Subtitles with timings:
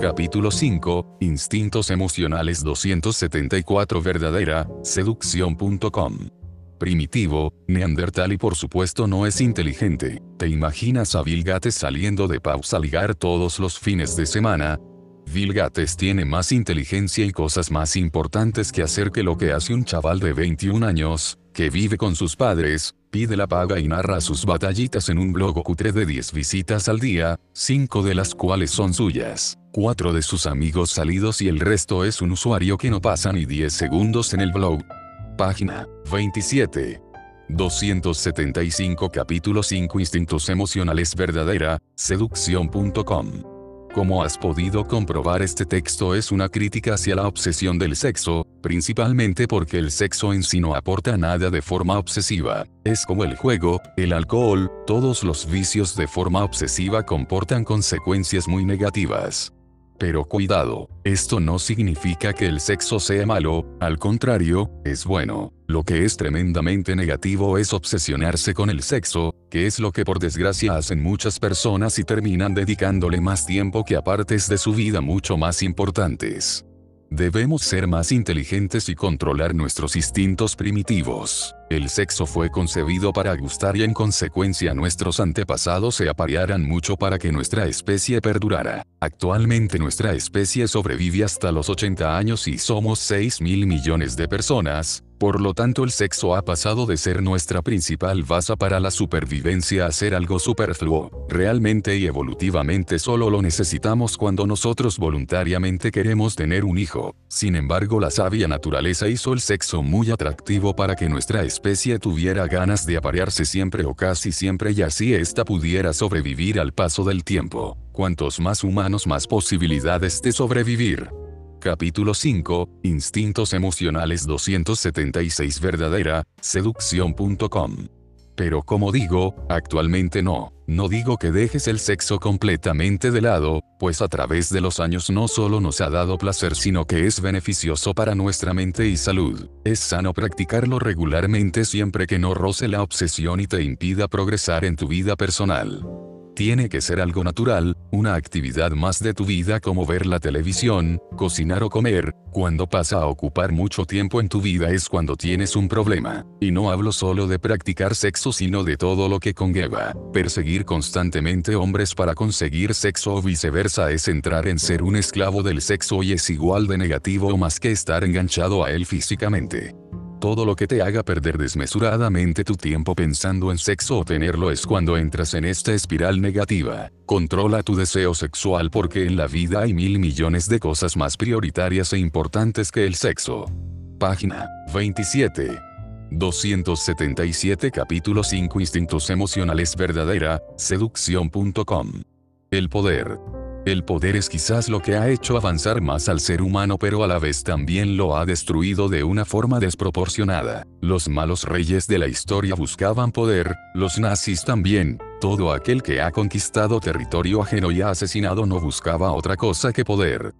[0.00, 6.18] Capítulo 5, Instintos Emocionales 274 Verdadera, seducción.com.
[6.78, 10.22] Primitivo, neandertal y por supuesto no es inteligente.
[10.36, 14.78] ¿Te imaginas a Bill Gates saliendo de pausa ligar todos los fines de semana?
[15.34, 19.74] Bill Gates tiene más inteligencia y cosas más importantes que hacer que lo que hace
[19.74, 24.20] un chaval de 21 años, que vive con sus padres, pide la paga y narra
[24.20, 28.70] sus batallitas en un blog cutre de 10 visitas al día, 5 de las cuales
[28.70, 33.00] son suyas, 4 de sus amigos salidos y el resto es un usuario que no
[33.00, 34.80] pasa ni 10 segundos en el blog.
[35.36, 37.02] Página 27.
[37.50, 43.58] 275 capítulo 5 Instintos emocionales verdadera, seducción.com
[43.94, 49.46] como has podido comprobar este texto es una crítica hacia la obsesión del sexo, principalmente
[49.48, 52.66] porque el sexo en sí no aporta nada de forma obsesiva.
[52.84, 58.64] Es como el juego, el alcohol, todos los vicios de forma obsesiva comportan consecuencias muy
[58.64, 59.52] negativas.
[59.98, 65.52] Pero cuidado, esto no significa que el sexo sea malo, al contrario, es bueno.
[65.66, 70.20] Lo que es tremendamente negativo es obsesionarse con el sexo, que es lo que por
[70.20, 75.00] desgracia hacen muchas personas y terminan dedicándole más tiempo que a partes de su vida
[75.00, 76.64] mucho más importantes.
[77.10, 81.54] Debemos ser más inteligentes y controlar nuestros instintos primitivos.
[81.70, 87.18] El sexo fue concebido para gustar y en consecuencia nuestros antepasados se aparearan mucho para
[87.18, 88.82] que nuestra especie perdurara.
[89.00, 95.02] Actualmente nuestra especie sobrevive hasta los 80 años y somos 6 mil millones de personas,
[95.18, 99.86] por lo tanto el sexo ha pasado de ser nuestra principal base para la supervivencia
[99.86, 101.26] a ser algo superfluo.
[101.28, 107.16] Realmente y evolutivamente solo lo necesitamos cuando nosotros voluntariamente queremos tener un hijo.
[107.28, 112.46] Sin embargo la sabia naturaleza hizo el sexo muy atractivo para que nuestra especie tuviera
[112.46, 117.24] ganas de aparearse siempre o casi siempre y así ésta pudiera sobrevivir al paso del
[117.24, 117.76] tiempo.
[117.92, 121.10] Cuantos más humanos más posibilidades de sobrevivir.
[121.60, 127.88] Capítulo 5, Instintos Emocionales 276 Verdadera, seducción.com.
[128.36, 134.00] Pero como digo, actualmente no, no digo que dejes el sexo completamente de lado, pues
[134.00, 137.92] a través de los años no solo nos ha dado placer sino que es beneficioso
[137.92, 139.50] para nuestra mente y salud.
[139.64, 144.76] Es sano practicarlo regularmente siempre que no roce la obsesión y te impida progresar en
[144.76, 145.82] tu vida personal.
[146.38, 151.00] Tiene que ser algo natural, una actividad más de tu vida como ver la televisión,
[151.16, 155.56] cocinar o comer, cuando pasa a ocupar mucho tiempo en tu vida es cuando tienes
[155.56, 156.24] un problema.
[156.40, 159.96] Y no hablo solo de practicar sexo sino de todo lo que conlleva.
[160.12, 165.60] Perseguir constantemente hombres para conseguir sexo o viceversa es entrar en ser un esclavo del
[165.60, 169.74] sexo y es igual de negativo o más que estar enganchado a él físicamente.
[170.20, 174.66] Todo lo que te haga perder desmesuradamente tu tiempo pensando en sexo o tenerlo es
[174.66, 176.90] cuando entras en esta espiral negativa.
[177.06, 181.92] Controla tu deseo sexual porque en la vida hay mil millones de cosas más prioritarias
[181.92, 183.44] e importantes que el sexo.
[184.00, 185.60] Página 27.
[186.10, 192.02] 277 capítulo 5 Instintos emocionales verdadera, seducción.com.
[192.50, 193.18] El poder.
[193.68, 197.06] El poder es quizás lo que ha hecho avanzar más al ser humano pero a
[197.06, 200.66] la vez también lo ha destruido de una forma desproporcionada.
[200.80, 206.12] Los malos reyes de la historia buscaban poder, los nazis también, todo aquel que ha
[206.12, 210.32] conquistado territorio ajeno y ha asesinado no buscaba otra cosa que poder.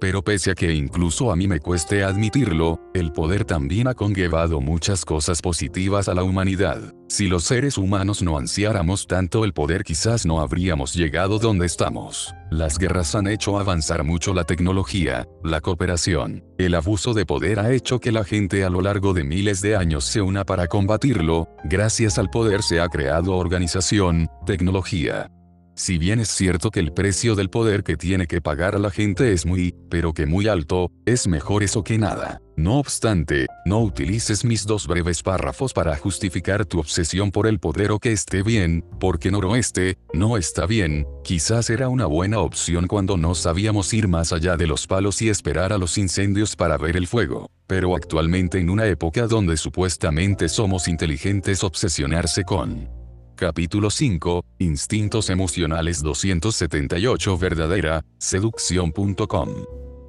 [0.00, 4.60] Pero pese a que incluso a mí me cueste admitirlo, el poder también ha conllevado
[4.60, 6.94] muchas cosas positivas a la humanidad.
[7.08, 12.34] Si los seres humanos no ansiáramos tanto el poder quizás no habríamos llegado donde estamos.
[12.50, 16.44] Las guerras han hecho avanzar mucho la tecnología, la cooperación.
[16.58, 19.76] El abuso de poder ha hecho que la gente a lo largo de miles de
[19.76, 25.30] años se una para combatirlo, gracias al poder se ha creado organización, tecnología,
[25.76, 28.90] si bien es cierto que el precio del poder que tiene que pagar a la
[28.90, 32.40] gente es muy, pero que muy alto, es mejor eso que nada.
[32.56, 37.90] No obstante, no utilices mis dos breves párrafos para justificar tu obsesión por el poder
[37.90, 42.38] o que esté bien, porque no lo esté, no está bien, quizás era una buena
[42.38, 46.56] opción cuando no sabíamos ir más allá de los palos y esperar a los incendios
[46.56, 47.50] para ver el fuego.
[47.66, 53.05] Pero actualmente en una época donde supuestamente somos inteligentes obsesionarse con
[53.36, 59.50] Capítulo 5, Instintos Emocionales 278 Verdadera, seducción.com.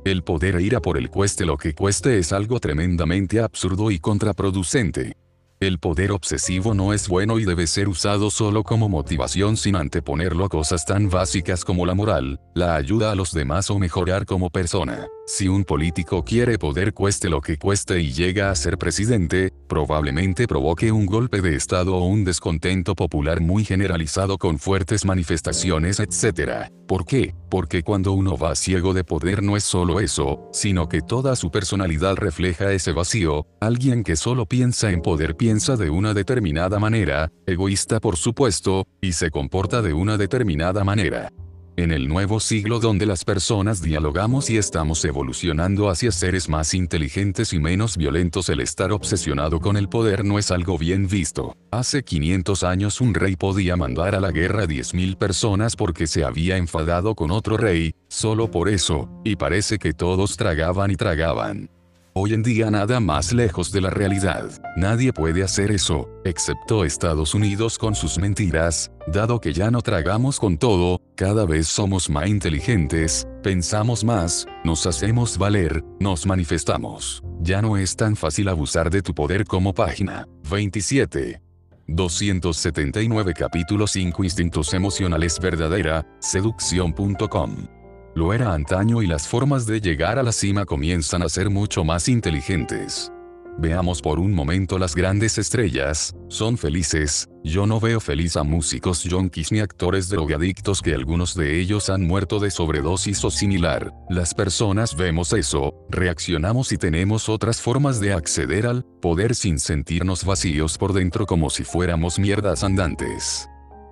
[0.05, 3.99] El poder ir a por el cueste lo que cueste es algo tremendamente absurdo y
[3.99, 5.17] contraproducente.
[5.59, 10.45] El poder obsesivo no es bueno y debe ser usado solo como motivación sin anteponerlo
[10.45, 14.49] a cosas tan básicas como la moral, la ayuda a los demás o mejorar como
[14.49, 15.05] persona.
[15.29, 20.47] Si un político quiere poder cueste lo que cueste y llega a ser presidente, probablemente
[20.47, 26.71] provoque un golpe de Estado o un descontento popular muy generalizado con fuertes manifestaciones, etc.
[26.87, 27.35] ¿Por qué?
[27.49, 31.51] Porque cuando uno va ciego de poder no es solo eso, sino que toda su
[31.51, 37.33] personalidad refleja ese vacío, alguien que solo piensa en poder piensa de una determinada manera,
[37.45, 41.33] egoísta por supuesto, y se comporta de una determinada manera.
[41.79, 47.53] En el nuevo siglo donde las personas dialogamos y estamos evolucionando hacia seres más inteligentes
[47.53, 51.55] y menos violentos, el estar obsesionado con el poder no es algo bien visto.
[51.69, 56.23] Hace 500 años un rey podía mandar a la guerra a 10.000 personas porque se
[56.23, 61.69] había enfadado con otro rey, solo por eso, y parece que todos tragaban y tragaban.
[62.19, 64.49] Hoy en día nada más lejos de la realidad.
[64.75, 70.39] Nadie puede hacer eso, excepto Estados Unidos con sus mentiras, dado que ya no tragamos
[70.39, 77.21] con todo, cada vez somos más inteligentes, pensamos más, nos hacemos valer, nos manifestamos.
[77.39, 81.39] Ya no es tan fácil abusar de tu poder como página 27.
[81.85, 87.76] 279 capítulo 5 Instintos emocionales verdadera, seducción.com
[88.17, 91.83] lo era antaño y las formas de llegar a la cima comienzan a ser mucho
[91.83, 93.11] más inteligentes.
[93.59, 99.03] Veamos por un momento las grandes estrellas, son felices, yo no veo feliz a músicos
[99.03, 103.93] yonkis ni actores drogadictos que algunos de ellos han muerto de sobredosis o similar.
[104.09, 110.25] Las personas vemos eso, reaccionamos y tenemos otras formas de acceder al poder sin sentirnos
[110.25, 113.47] vacíos por dentro como si fuéramos mierdas andantes.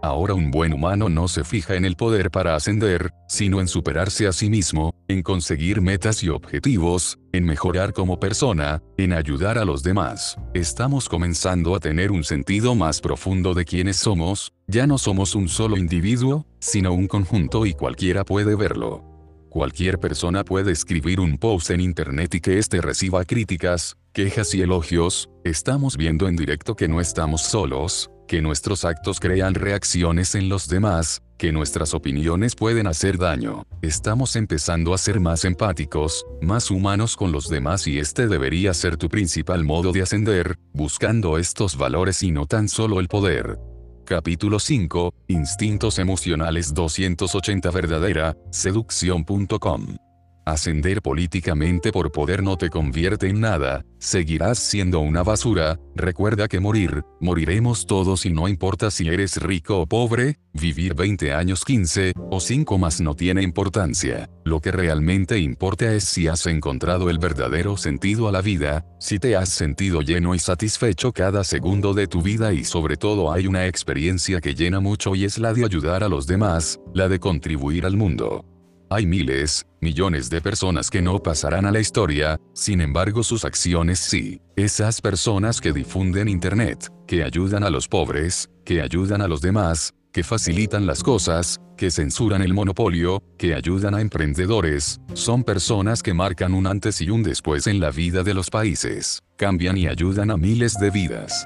[0.06, 4.28] Ahora un buen humano no se fija en el poder para ascender, sino en superarse
[4.28, 9.66] a sí mismo, en conseguir metas y objetivos, en mejorar como persona, en ayudar a
[9.66, 10.38] los demás.
[10.54, 15.50] Estamos comenzando a tener un sentido más profundo de quiénes somos, ya no somos un
[15.50, 19.04] solo individuo, sino un conjunto y cualquiera puede verlo.
[19.50, 24.62] Cualquier persona puede escribir un post en internet y que éste reciba críticas, quejas y
[24.62, 30.50] elogios, estamos viendo en directo que no estamos solos, que nuestros actos crean reacciones en
[30.50, 33.63] los demás, que nuestras opiniones pueden hacer daño.
[33.81, 38.98] Estamos empezando a ser más empáticos, más humanos con los demás y este debería ser
[38.98, 43.60] tu principal modo de ascender, buscando estos valores y no tan solo el poder.
[44.06, 49.98] Capítulo 5, Instintos Emocionales 280 Verdadera, seducción.com
[50.46, 56.60] Ascender políticamente por poder no te convierte en nada, seguirás siendo una basura, recuerda que
[56.60, 62.14] morir, moriremos todos y no importa si eres rico o pobre, vivir 20 años 15,
[62.30, 64.30] o 5 más no tiene importancia.
[64.44, 69.18] Lo que realmente importa es si has encontrado el verdadero sentido a la vida, si
[69.18, 73.48] te has sentido lleno y satisfecho cada segundo de tu vida y sobre todo hay
[73.48, 77.20] una experiencia que llena mucho y es la de ayudar a los demás, la de
[77.20, 78.46] contribuir al mundo.
[78.90, 84.00] Hay miles, millones de personas que no pasarán a la historia, sin embargo sus acciones
[84.00, 84.42] sí.
[84.56, 89.94] Esas personas que difunden Internet, que ayudan a los pobres, que ayudan a los demás,
[90.14, 96.14] que facilitan las cosas, que censuran el monopolio, que ayudan a emprendedores, son personas que
[96.14, 100.32] marcan un antes y un después en la vida de los países, cambian y ayudan
[100.32, 101.46] a miles de vidas.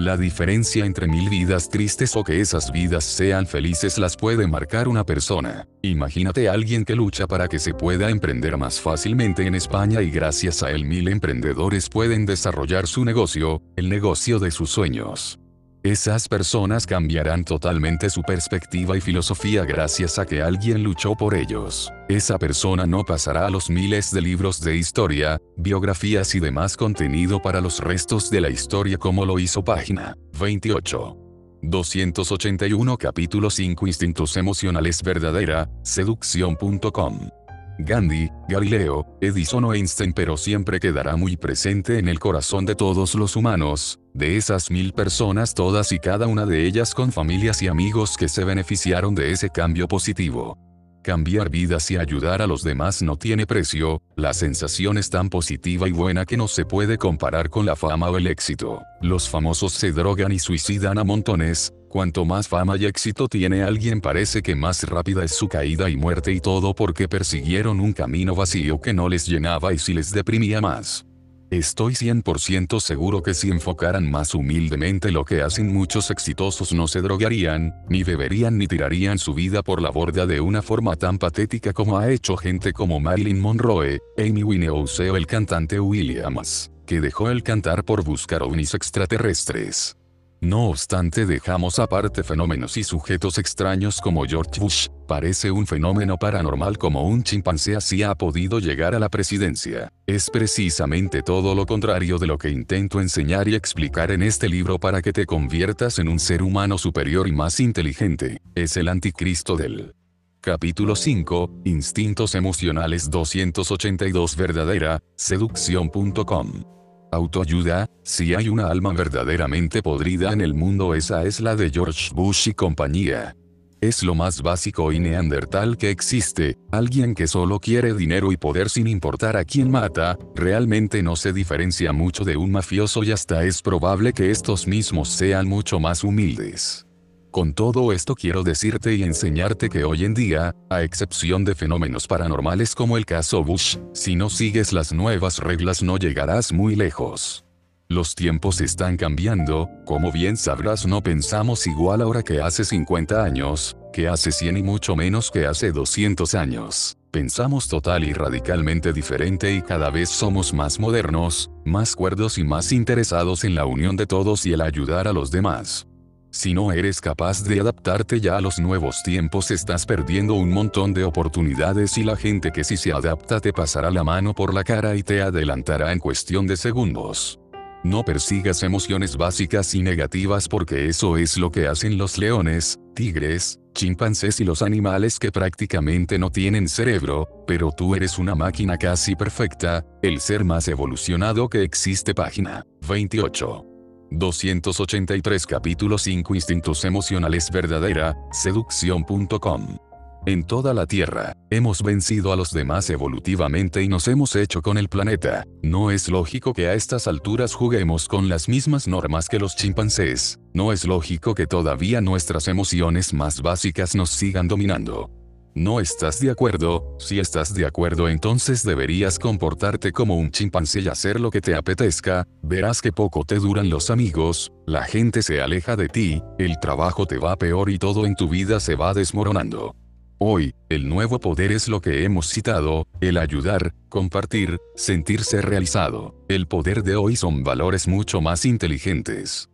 [0.00, 4.88] La diferencia entre mil vidas tristes o que esas vidas sean felices las puede marcar
[4.88, 5.68] una persona.
[5.82, 10.10] Imagínate a alguien que lucha para que se pueda emprender más fácilmente en España y
[10.10, 15.39] gracias a él mil emprendedores pueden desarrollar su negocio, el negocio de sus sueños.
[15.82, 21.90] Esas personas cambiarán totalmente su perspectiva y filosofía gracias a que alguien luchó por ellos.
[22.10, 27.40] Esa persona no pasará a los miles de libros de historia, biografías y demás contenido
[27.40, 31.16] para los restos de la historia como lo hizo página 28.
[31.62, 37.30] 281 capítulo 5 Instintos emocionales verdadera, seducción.com
[37.78, 43.14] Gandhi, Galileo, Edison o Einstein pero siempre quedará muy presente en el corazón de todos
[43.14, 47.68] los humanos, de esas mil personas todas y cada una de ellas con familias y
[47.68, 50.58] amigos que se beneficiaron de ese cambio positivo.
[51.02, 55.88] Cambiar vidas y ayudar a los demás no tiene precio, la sensación es tan positiva
[55.88, 58.82] y buena que no se puede comparar con la fama o el éxito.
[59.00, 64.02] Los famosos se drogan y suicidan a montones, cuanto más fama y éxito tiene alguien
[64.02, 68.34] parece que más rápida es su caída y muerte y todo porque persiguieron un camino
[68.34, 71.06] vacío que no les llenaba y si les deprimía más.
[71.50, 77.02] Estoy 100% seguro que si enfocaran más humildemente lo que hacen muchos exitosos no se
[77.02, 81.72] drogarían, ni beberían ni tirarían su vida por la borda de una forma tan patética
[81.72, 87.30] como ha hecho gente como Marilyn Monroe, Amy Winehouse o el cantante Williams, que dejó
[87.30, 89.96] el cantar por buscar ovnis extraterrestres.
[90.40, 96.78] No obstante dejamos aparte fenómenos y sujetos extraños como George Bush, parece un fenómeno paranormal
[96.78, 99.92] como un chimpancé así ha podido llegar a la presidencia.
[100.06, 104.78] Es precisamente todo lo contrario de lo que intento enseñar y explicar en este libro
[104.78, 108.40] para que te conviertas en un ser humano superior y más inteligente.
[108.54, 109.94] Es el anticristo del
[110.40, 116.79] Capítulo 5, Instintos Emocionales 282 Verdadera, seducción.com
[117.12, 122.10] Autoayuda, si hay una alma verdaderamente podrida en el mundo esa es la de George
[122.14, 123.34] Bush y compañía.
[123.80, 128.68] Es lo más básico y neandertal que existe, alguien que solo quiere dinero y poder
[128.68, 133.44] sin importar a quién mata, realmente no se diferencia mucho de un mafioso y hasta
[133.44, 136.86] es probable que estos mismos sean mucho más humildes.
[137.30, 142.08] Con todo esto quiero decirte y enseñarte que hoy en día, a excepción de fenómenos
[142.08, 147.44] paranormales como el caso Bush, si no sigues las nuevas reglas no llegarás muy lejos.
[147.88, 153.76] Los tiempos están cambiando, como bien sabrás no pensamos igual ahora que hace 50 años,
[153.92, 156.96] que hace 100 y mucho menos que hace 200 años.
[157.12, 162.72] Pensamos total y radicalmente diferente y cada vez somos más modernos, más cuerdos y más
[162.72, 165.86] interesados en la unión de todos y el ayudar a los demás.
[166.32, 170.94] Si no eres capaz de adaptarte ya a los nuevos tiempos estás perdiendo un montón
[170.94, 174.62] de oportunidades y la gente que sí se adapta te pasará la mano por la
[174.62, 177.40] cara y te adelantará en cuestión de segundos.
[177.82, 183.58] No persigas emociones básicas y negativas porque eso es lo que hacen los leones, tigres,
[183.74, 189.16] chimpancés y los animales que prácticamente no tienen cerebro, pero tú eres una máquina casi
[189.16, 192.14] perfecta, el ser más evolucionado que existe.
[192.14, 193.69] Página 28.
[194.10, 199.78] 283 capítulo 5 Instintos emocionales verdadera, seducción.com.
[200.26, 204.76] En toda la Tierra, hemos vencido a los demás evolutivamente y nos hemos hecho con
[204.76, 205.44] el planeta.
[205.62, 210.38] No es lógico que a estas alturas juguemos con las mismas normas que los chimpancés.
[210.52, 215.10] No es lógico que todavía nuestras emociones más básicas nos sigan dominando.
[215.54, 216.96] ¿No estás de acuerdo?
[217.00, 221.56] Si estás de acuerdo entonces deberías comportarte como un chimpancé y hacer lo que te
[221.56, 226.60] apetezca, verás que poco te duran los amigos, la gente se aleja de ti, el
[226.60, 229.74] trabajo te va peor y todo en tu vida se va desmoronando.
[230.18, 236.14] Hoy, el nuevo poder es lo que hemos citado, el ayudar, compartir, sentirse realizado.
[236.28, 239.49] El poder de hoy son valores mucho más inteligentes.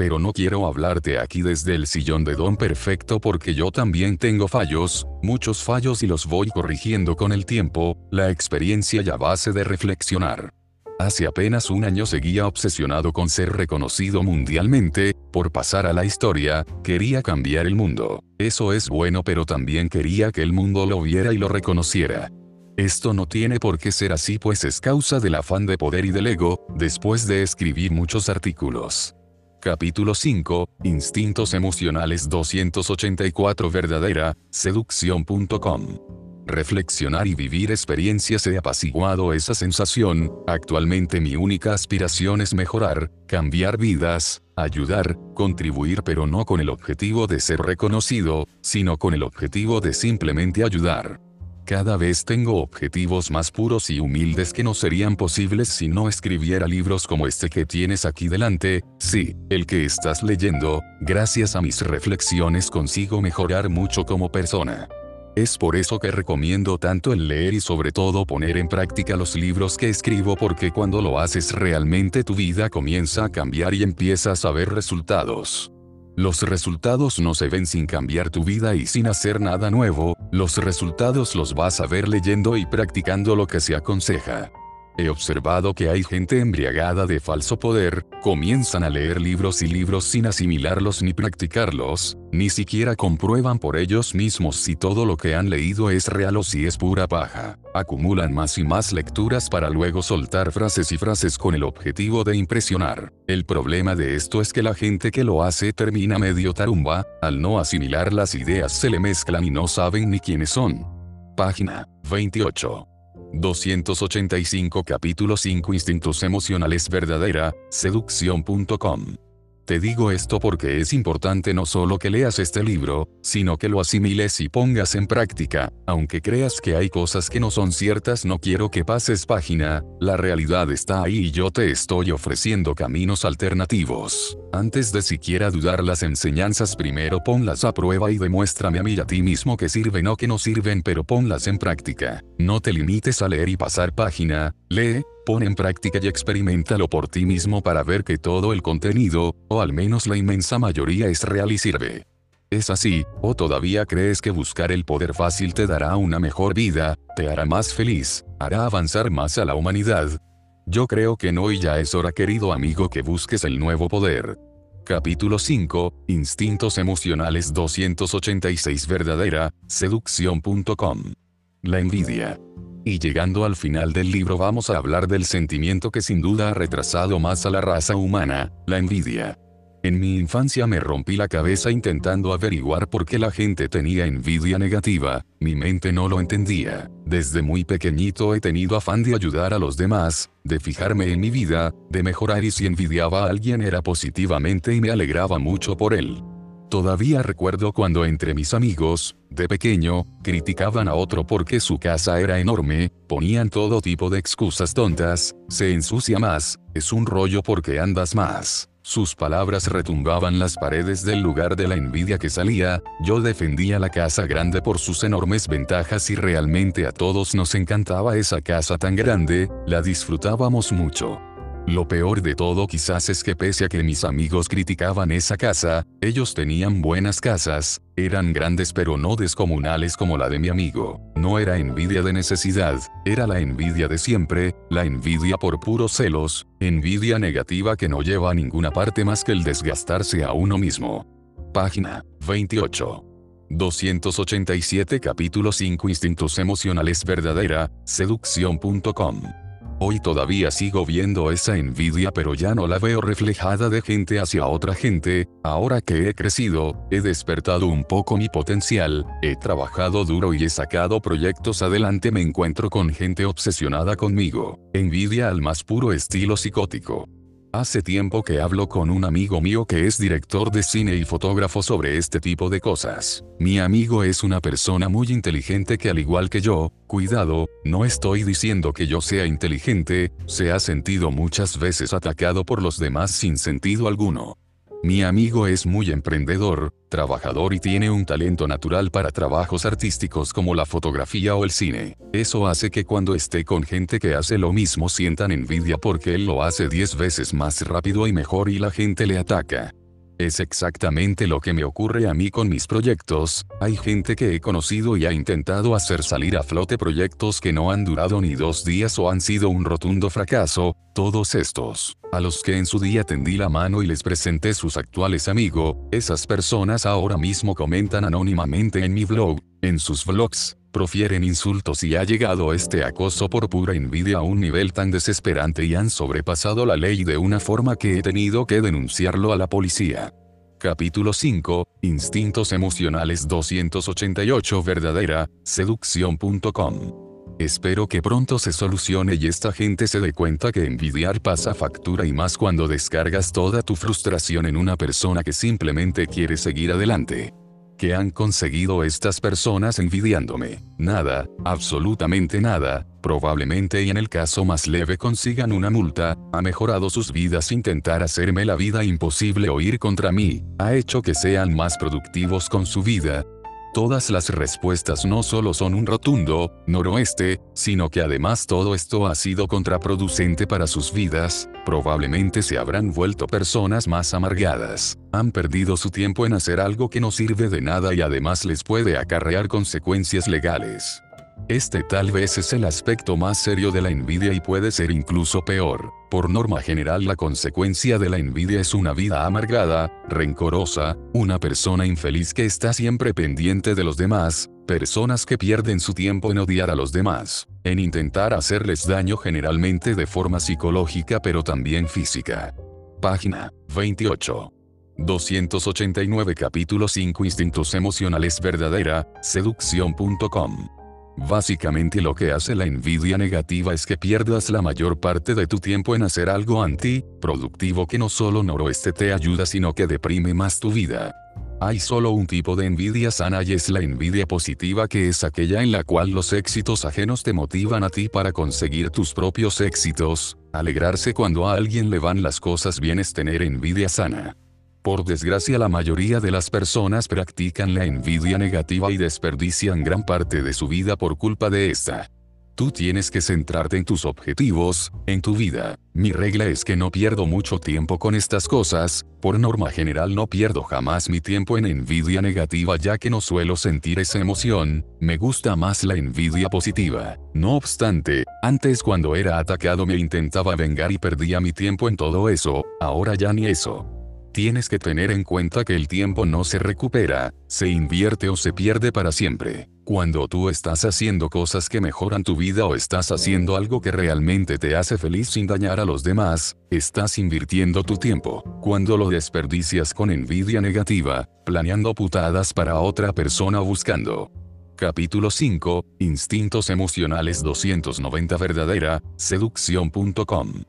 [0.00, 4.48] Pero no quiero hablarte aquí desde el sillón de don perfecto porque yo también tengo
[4.48, 9.52] fallos, muchos fallos y los voy corrigiendo con el tiempo, la experiencia y a base
[9.52, 10.54] de reflexionar.
[10.98, 16.64] Hace apenas un año seguía obsesionado con ser reconocido mundialmente, por pasar a la historia,
[16.82, 18.24] quería cambiar el mundo.
[18.38, 22.30] Eso es bueno pero también quería que el mundo lo viera y lo reconociera.
[22.78, 26.10] Esto no tiene por qué ser así pues es causa del afán de poder y
[26.10, 29.14] del ego, después de escribir muchos artículos.
[29.60, 35.98] Capítulo 5, Instintos Emocionales 284 Verdadera, seducción.com.
[36.46, 43.76] Reflexionar y vivir experiencias he apaciguado esa sensación, actualmente mi única aspiración es mejorar, cambiar
[43.76, 49.82] vidas, ayudar, contribuir pero no con el objetivo de ser reconocido, sino con el objetivo
[49.82, 51.20] de simplemente ayudar.
[51.70, 56.66] Cada vez tengo objetivos más puros y humildes que no serían posibles si no escribiera
[56.66, 61.80] libros como este que tienes aquí delante, sí, el que estás leyendo, gracias a mis
[61.82, 64.88] reflexiones consigo mejorar mucho como persona.
[65.36, 69.36] Es por eso que recomiendo tanto el leer y sobre todo poner en práctica los
[69.36, 74.44] libros que escribo porque cuando lo haces realmente tu vida comienza a cambiar y empiezas
[74.44, 75.70] a ver resultados.
[76.16, 80.58] Los resultados no se ven sin cambiar tu vida y sin hacer nada nuevo, los
[80.58, 84.50] resultados los vas a ver leyendo y practicando lo que se aconseja.
[84.98, 90.04] He observado que hay gente embriagada de falso poder, comienzan a leer libros y libros
[90.04, 95.48] sin asimilarlos ni practicarlos, ni siquiera comprueban por ellos mismos si todo lo que han
[95.48, 97.58] leído es real o si es pura paja.
[97.72, 102.36] Acumulan más y más lecturas para luego soltar frases y frases con el objetivo de
[102.36, 103.12] impresionar.
[103.26, 107.40] El problema de esto es que la gente que lo hace termina medio tarumba, al
[107.40, 110.84] no asimilar las ideas se le mezclan y no saben ni quiénes son.
[111.36, 112.89] Página 28.
[113.32, 119.29] 285 capítulo 5 Instintos emocionales verdadera, seducción.com
[119.70, 123.78] te digo esto porque es importante no solo que leas este libro, sino que lo
[123.78, 128.40] asimiles y pongas en práctica, aunque creas que hay cosas que no son ciertas no
[128.40, 134.36] quiero que pases página, la realidad está ahí y yo te estoy ofreciendo caminos alternativos.
[134.52, 139.00] Antes de siquiera dudar las enseñanzas primero ponlas a prueba y demuéstrame a mí y
[139.00, 142.24] a ti mismo que sirven o que no sirven pero ponlas en práctica.
[142.38, 147.06] No te limites a leer y pasar página, lee, pon en práctica y experimentalo por
[147.06, 151.22] ti mismo para ver que todo el contenido, o al menos la inmensa mayoría es
[151.24, 152.06] real y sirve.
[152.50, 156.96] ¿Es así, o todavía crees que buscar el poder fácil te dará una mejor vida,
[157.14, 160.20] te hará más feliz, hará avanzar más a la humanidad?
[160.66, 164.36] Yo creo que no y ya es hora querido amigo que busques el nuevo poder.
[164.84, 171.14] Capítulo 5, Instintos Emocionales 286 Verdadera, seducción.com.
[171.62, 172.40] La envidia.
[172.84, 176.54] Y llegando al final del libro vamos a hablar del sentimiento que sin duda ha
[176.54, 179.38] retrasado más a la raza humana, la envidia.
[179.82, 184.58] En mi infancia me rompí la cabeza intentando averiguar por qué la gente tenía envidia
[184.58, 186.90] negativa, mi mente no lo entendía.
[187.06, 191.30] Desde muy pequeñito he tenido afán de ayudar a los demás, de fijarme en mi
[191.30, 195.94] vida, de mejorar y si envidiaba a alguien era positivamente y me alegraba mucho por
[195.94, 196.22] él.
[196.68, 202.38] Todavía recuerdo cuando entre mis amigos, de pequeño, criticaban a otro porque su casa era
[202.38, 208.14] enorme, ponían todo tipo de excusas tontas, se ensucia más, es un rollo porque andas
[208.14, 208.70] más.
[208.90, 213.88] Sus palabras retumbaban las paredes del lugar de la envidia que salía, yo defendía la
[213.88, 218.96] casa grande por sus enormes ventajas y realmente a todos nos encantaba esa casa tan
[218.96, 221.20] grande, la disfrutábamos mucho.
[221.66, 225.84] Lo peor de todo quizás es que pese a que mis amigos criticaban esa casa,
[226.00, 231.00] ellos tenían buenas casas, eran grandes pero no descomunales como la de mi amigo.
[231.14, 236.46] No era envidia de necesidad, era la envidia de siempre, la envidia por puros celos,
[236.58, 241.06] envidia negativa que no lleva a ninguna parte más que el desgastarse a uno mismo.
[241.52, 243.04] Página 28.
[243.50, 249.22] 287 capítulo 5 Instintos emocionales verdadera, seducción.com
[249.82, 254.46] Hoy todavía sigo viendo esa envidia pero ya no la veo reflejada de gente hacia
[254.46, 260.34] otra gente, ahora que he crecido, he despertado un poco mi potencial, he trabajado duro
[260.34, 262.12] y he sacado proyectos adelante.
[262.12, 267.08] Me encuentro con gente obsesionada conmigo, envidia al más puro estilo psicótico.
[267.52, 271.64] Hace tiempo que hablo con un amigo mío que es director de cine y fotógrafo
[271.64, 273.24] sobre este tipo de cosas.
[273.40, 278.22] Mi amigo es una persona muy inteligente que al igual que yo, cuidado, no estoy
[278.22, 283.36] diciendo que yo sea inteligente, se ha sentido muchas veces atacado por los demás sin
[283.36, 284.38] sentido alguno.
[284.82, 290.54] Mi amigo es muy emprendedor, trabajador y tiene un talento natural para trabajos artísticos como
[290.54, 291.98] la fotografía o el cine.
[292.14, 296.24] Eso hace que cuando esté con gente que hace lo mismo sientan envidia porque él
[296.24, 299.74] lo hace 10 veces más rápido y mejor y la gente le ataca.
[300.20, 304.40] Es exactamente lo que me ocurre a mí con mis proyectos, hay gente que he
[304.40, 308.62] conocido y ha intentado hacer salir a flote proyectos que no han durado ni dos
[308.62, 313.02] días o han sido un rotundo fracaso, todos estos, a los que en su día
[313.02, 318.84] tendí la mano y les presenté sus actuales amigos, esas personas ahora mismo comentan anónimamente
[318.84, 323.74] en mi blog, en sus vlogs, profieren insultos y ha llegado este acoso por pura
[323.74, 327.98] envidia a un nivel tan desesperante y han sobrepasado la ley de una forma que
[327.98, 330.12] he tenido que denunciarlo a la policía.
[330.58, 339.86] Capítulo 5, Instintos Emocionales 288 Verdadera, seducción.com Espero que pronto se solucione y esta gente
[339.86, 344.58] se dé cuenta que envidiar pasa factura y más cuando descargas toda tu frustración en
[344.58, 347.32] una persona que simplemente quiere seguir adelante.
[347.80, 350.58] ¿Qué han conseguido estas personas envidiándome?
[350.76, 356.90] Nada, absolutamente nada, probablemente y en el caso más leve consigan una multa, ha mejorado
[356.90, 361.54] sus vidas intentar hacerme la vida imposible o ir contra mí, ha hecho que sean
[361.54, 363.24] más productivos con su vida,
[363.72, 369.14] Todas las respuestas no solo son un rotundo, noroeste, sino que además todo esto ha
[369.14, 375.90] sido contraproducente para sus vidas, probablemente se habrán vuelto personas más amargadas, han perdido su
[375.90, 380.26] tiempo en hacer algo que no sirve de nada y además les puede acarrear consecuencias
[380.26, 381.00] legales.
[381.48, 385.44] Este tal vez es el aspecto más serio de la envidia y puede ser incluso
[385.44, 385.92] peor.
[386.10, 391.86] Por norma general la consecuencia de la envidia es una vida amargada, rencorosa, una persona
[391.86, 396.70] infeliz que está siempre pendiente de los demás, personas que pierden su tiempo en odiar
[396.70, 402.54] a los demás, en intentar hacerles daño generalmente de forma psicológica pero también física.
[403.00, 404.52] Página 28.
[404.98, 410.79] 289 capítulo 5 Instintos emocionales verdadera, seducción.com
[411.28, 415.58] Básicamente lo que hace la envidia negativa es que pierdas la mayor parte de tu
[415.58, 420.58] tiempo en hacer algo anti-productivo que no solo noroeste te ayuda sino que deprime más
[420.58, 421.14] tu vida.
[421.60, 425.62] Hay solo un tipo de envidia sana y es la envidia positiva que es aquella
[425.62, 430.38] en la cual los éxitos ajenos te motivan a ti para conseguir tus propios éxitos,
[430.54, 434.39] alegrarse cuando a alguien le van las cosas bien es tener envidia sana.
[434.82, 440.42] Por desgracia la mayoría de las personas practican la envidia negativa y desperdician gran parte
[440.42, 442.08] de su vida por culpa de esta.
[442.54, 445.76] Tú tienes que centrarte en tus objetivos, en tu vida.
[445.92, 450.26] Mi regla es que no pierdo mucho tiempo con estas cosas, por norma general no
[450.26, 455.18] pierdo jamás mi tiempo en envidia negativa ya que no suelo sentir esa emoción, me
[455.18, 457.18] gusta más la envidia positiva.
[457.34, 462.30] No obstante, antes cuando era atacado me intentaba vengar y perdía mi tiempo en todo
[462.30, 463.99] eso, ahora ya ni eso.
[464.32, 468.52] Tienes que tener en cuenta que el tiempo no se recupera, se invierte o se
[468.52, 469.68] pierde para siempre.
[469.84, 474.56] Cuando tú estás haciendo cosas que mejoran tu vida o estás haciendo algo que realmente
[474.56, 478.44] te hace feliz sin dañar a los demás, estás invirtiendo tu tiempo.
[478.60, 484.30] Cuando lo desperdicias con envidia negativa, planeando putadas para otra persona buscando.
[484.76, 490.62] Capítulo 5, Instintos Emocionales 290 Verdadera, seducción.com.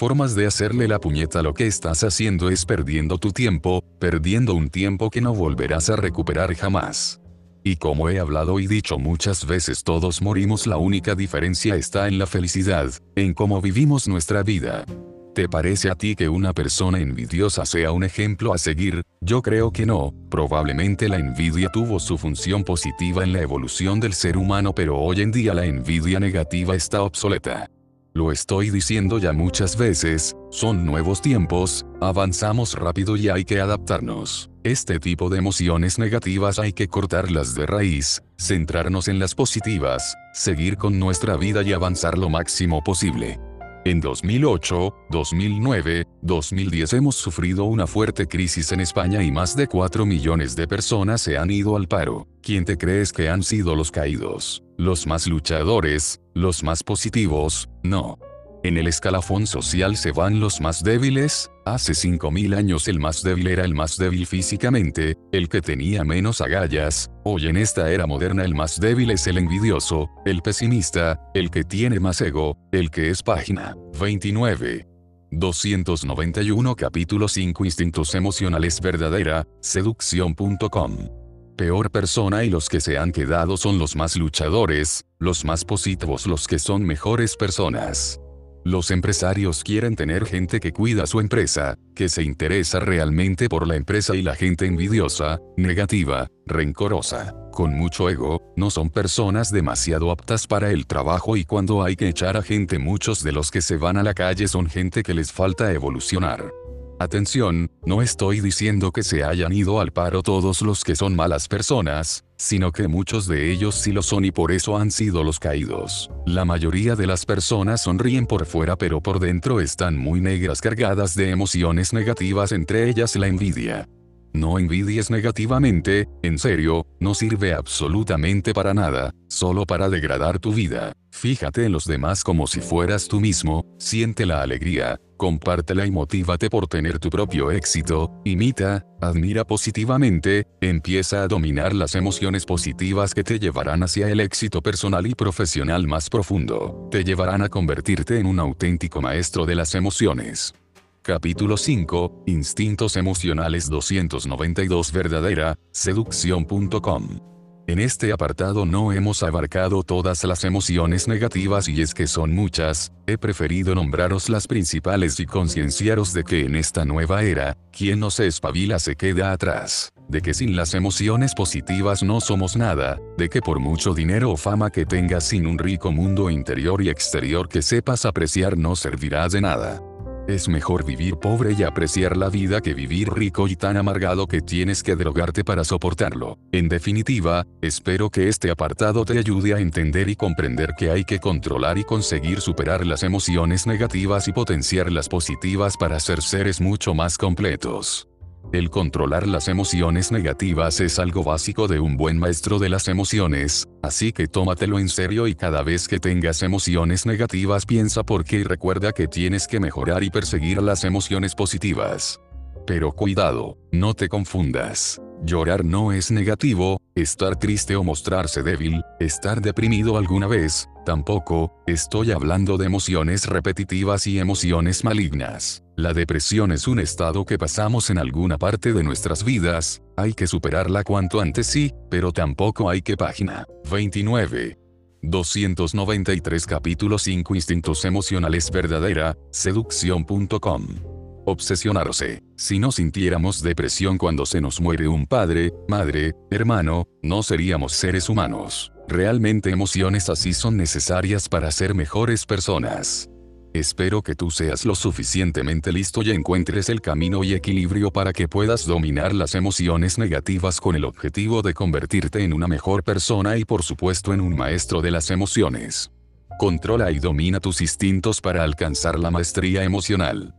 [0.00, 4.70] Formas de hacerle la puñeta lo que estás haciendo es perdiendo tu tiempo, perdiendo un
[4.70, 7.20] tiempo que no volverás a recuperar jamás.
[7.62, 12.18] Y como he hablado y dicho muchas veces todos morimos la única diferencia está en
[12.18, 14.86] la felicidad, en cómo vivimos nuestra vida.
[15.34, 19.02] ¿Te parece a ti que una persona envidiosa sea un ejemplo a seguir?
[19.20, 24.14] Yo creo que no, probablemente la envidia tuvo su función positiva en la evolución del
[24.14, 27.68] ser humano pero hoy en día la envidia negativa está obsoleta.
[28.12, 34.50] Lo estoy diciendo ya muchas veces, son nuevos tiempos, avanzamos rápido y hay que adaptarnos.
[34.64, 40.76] Este tipo de emociones negativas hay que cortarlas de raíz, centrarnos en las positivas, seguir
[40.76, 43.38] con nuestra vida y avanzar lo máximo posible.
[43.86, 50.04] En 2008, 2009, 2010 hemos sufrido una fuerte crisis en España y más de 4
[50.04, 52.28] millones de personas se han ido al paro.
[52.42, 54.62] ¿Quién te crees que han sido los caídos?
[54.76, 56.20] ¿Los más luchadores?
[56.34, 57.70] ¿Los más positivos?
[57.82, 58.18] No.
[58.62, 63.46] En el escalafón social se van los más débiles, hace 5.000 años el más débil
[63.46, 68.44] era el más débil físicamente, el que tenía menos agallas, hoy en esta era moderna
[68.44, 73.08] el más débil es el envidioso, el pesimista, el que tiene más ego, el que
[73.08, 74.86] es página 29.
[75.30, 81.08] 291 capítulo 5 Instintos emocionales verdadera, seducción.com.
[81.56, 86.26] Peor persona y los que se han quedado son los más luchadores, los más positivos
[86.26, 88.20] los que son mejores personas.
[88.64, 93.76] Los empresarios quieren tener gente que cuida su empresa, que se interesa realmente por la
[93.76, 100.46] empresa y la gente envidiosa, negativa, rencorosa, con mucho ego, no son personas demasiado aptas
[100.46, 103.78] para el trabajo y cuando hay que echar a gente muchos de los que se
[103.78, 106.52] van a la calle son gente que les falta evolucionar.
[107.00, 111.48] Atención, no estoy diciendo que se hayan ido al paro todos los que son malas
[111.48, 115.38] personas, sino que muchos de ellos sí lo son y por eso han sido los
[115.38, 116.10] caídos.
[116.26, 121.14] La mayoría de las personas sonríen por fuera pero por dentro están muy negras cargadas
[121.14, 123.88] de emociones negativas entre ellas la envidia.
[124.34, 130.92] No envidies negativamente, en serio, no sirve absolutamente para nada, solo para degradar tu vida.
[131.12, 136.48] Fíjate en los demás como si fueras tú mismo, siente la alegría, compártela y motívate
[136.48, 143.22] por tener tu propio éxito, imita, admira positivamente, empieza a dominar las emociones positivas que
[143.22, 148.24] te llevarán hacia el éxito personal y profesional más profundo, te llevarán a convertirte en
[148.24, 150.54] un auténtico maestro de las emociones.
[151.02, 157.39] Capítulo 5, Instintos Emocionales 292 Verdadera, seducción.com.
[157.70, 162.90] En este apartado no hemos abarcado todas las emociones negativas y es que son muchas,
[163.06, 168.10] he preferido nombraros las principales y concienciaros de que en esta nueva era, quien no
[168.10, 173.28] se espabila se queda atrás, de que sin las emociones positivas no somos nada, de
[173.28, 177.48] que por mucho dinero o fama que tengas sin un rico mundo interior y exterior
[177.48, 179.80] que sepas apreciar no servirá de nada.
[180.28, 184.40] Es mejor vivir pobre y apreciar la vida que vivir rico y tan amargado que
[184.40, 186.38] tienes que drogarte para soportarlo.
[186.52, 191.18] En definitiva, espero que este apartado te ayude a entender y comprender que hay que
[191.18, 196.94] controlar y conseguir superar las emociones negativas y potenciar las positivas para ser seres mucho
[196.94, 198.09] más completos.
[198.52, 203.68] El controlar las emociones negativas es algo básico de un buen maestro de las emociones,
[203.82, 208.36] así que tómatelo en serio y cada vez que tengas emociones negativas piensa por qué
[208.36, 212.20] y recuerda que tienes que mejorar y perseguir las emociones positivas.
[212.66, 215.00] Pero cuidado, no te confundas.
[215.22, 222.10] Llorar no es negativo, estar triste o mostrarse débil, estar deprimido alguna vez, tampoco, estoy
[222.12, 225.62] hablando de emociones repetitivas y emociones malignas.
[225.76, 230.26] La depresión es un estado que pasamos en alguna parte de nuestras vidas, hay que
[230.26, 234.58] superarla cuanto antes sí, pero tampoco hay que página 29.
[235.02, 240.99] 293 capítulo 5 Instintos emocionales verdadera, seducción.com
[241.30, 242.22] obsesionarse.
[242.36, 248.08] Si no sintiéramos depresión cuando se nos muere un padre, madre, hermano, no seríamos seres
[248.08, 248.72] humanos.
[248.88, 253.08] Realmente emociones así son necesarias para ser mejores personas.
[253.52, 258.28] Espero que tú seas lo suficientemente listo y encuentres el camino y equilibrio para que
[258.28, 263.44] puedas dominar las emociones negativas con el objetivo de convertirte en una mejor persona y
[263.44, 265.90] por supuesto en un maestro de las emociones.
[266.38, 270.32] Controla y domina tus instintos para alcanzar la maestría emocional.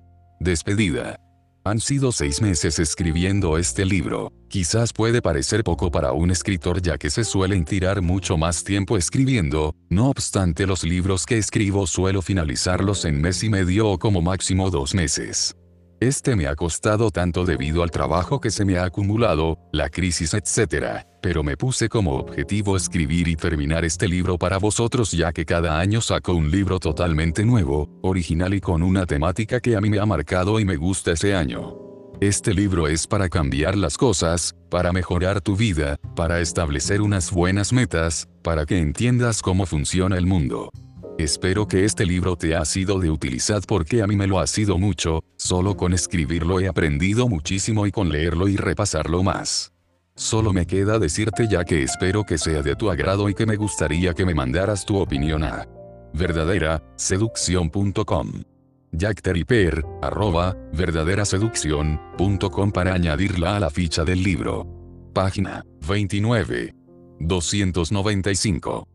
[0.44, 1.18] Despedida.
[1.64, 4.34] Han sido seis meses escribiendo este libro.
[4.50, 8.98] Quizás puede parecer poco para un escritor ya que se suelen tirar mucho más tiempo
[8.98, 14.24] escribiendo, no obstante los libros que escribo suelo finalizarlos en mes y medio o como
[14.24, 15.56] máximo dos meses.
[16.02, 20.34] Este me ha costado tanto debido al trabajo que se me ha acumulado, la crisis
[20.34, 21.06] etc.
[21.22, 25.80] Pero me puse como objetivo escribir y terminar este libro para vosotros ya que cada
[25.80, 30.00] año saco un libro totalmente nuevo, original y con una temática que a mí me
[30.00, 31.78] ha marcado y me gusta ese año.
[32.20, 37.74] Este libro es para cambiar las cosas, para mejorar tu vida, para establecer unas buenas
[37.74, 40.72] metas, para que entiendas cómo funciona el mundo.
[41.22, 44.48] Espero que este libro te ha sido de utilidad porque a mí me lo ha
[44.48, 49.72] sido mucho, solo con escribirlo he aprendido muchísimo y con leerlo y repasarlo más.
[50.16, 53.56] Solo me queda decirte ya que espero que sea de tu agrado y que me
[53.56, 55.68] gustaría que me mandaras tu opinión a
[56.12, 58.42] verdadera seducción.com.
[58.92, 59.22] Jack
[60.02, 64.66] arroba, verdaderaseducción.com para añadirla a la ficha del libro.
[65.14, 66.74] Página 29.
[67.20, 68.91] 295.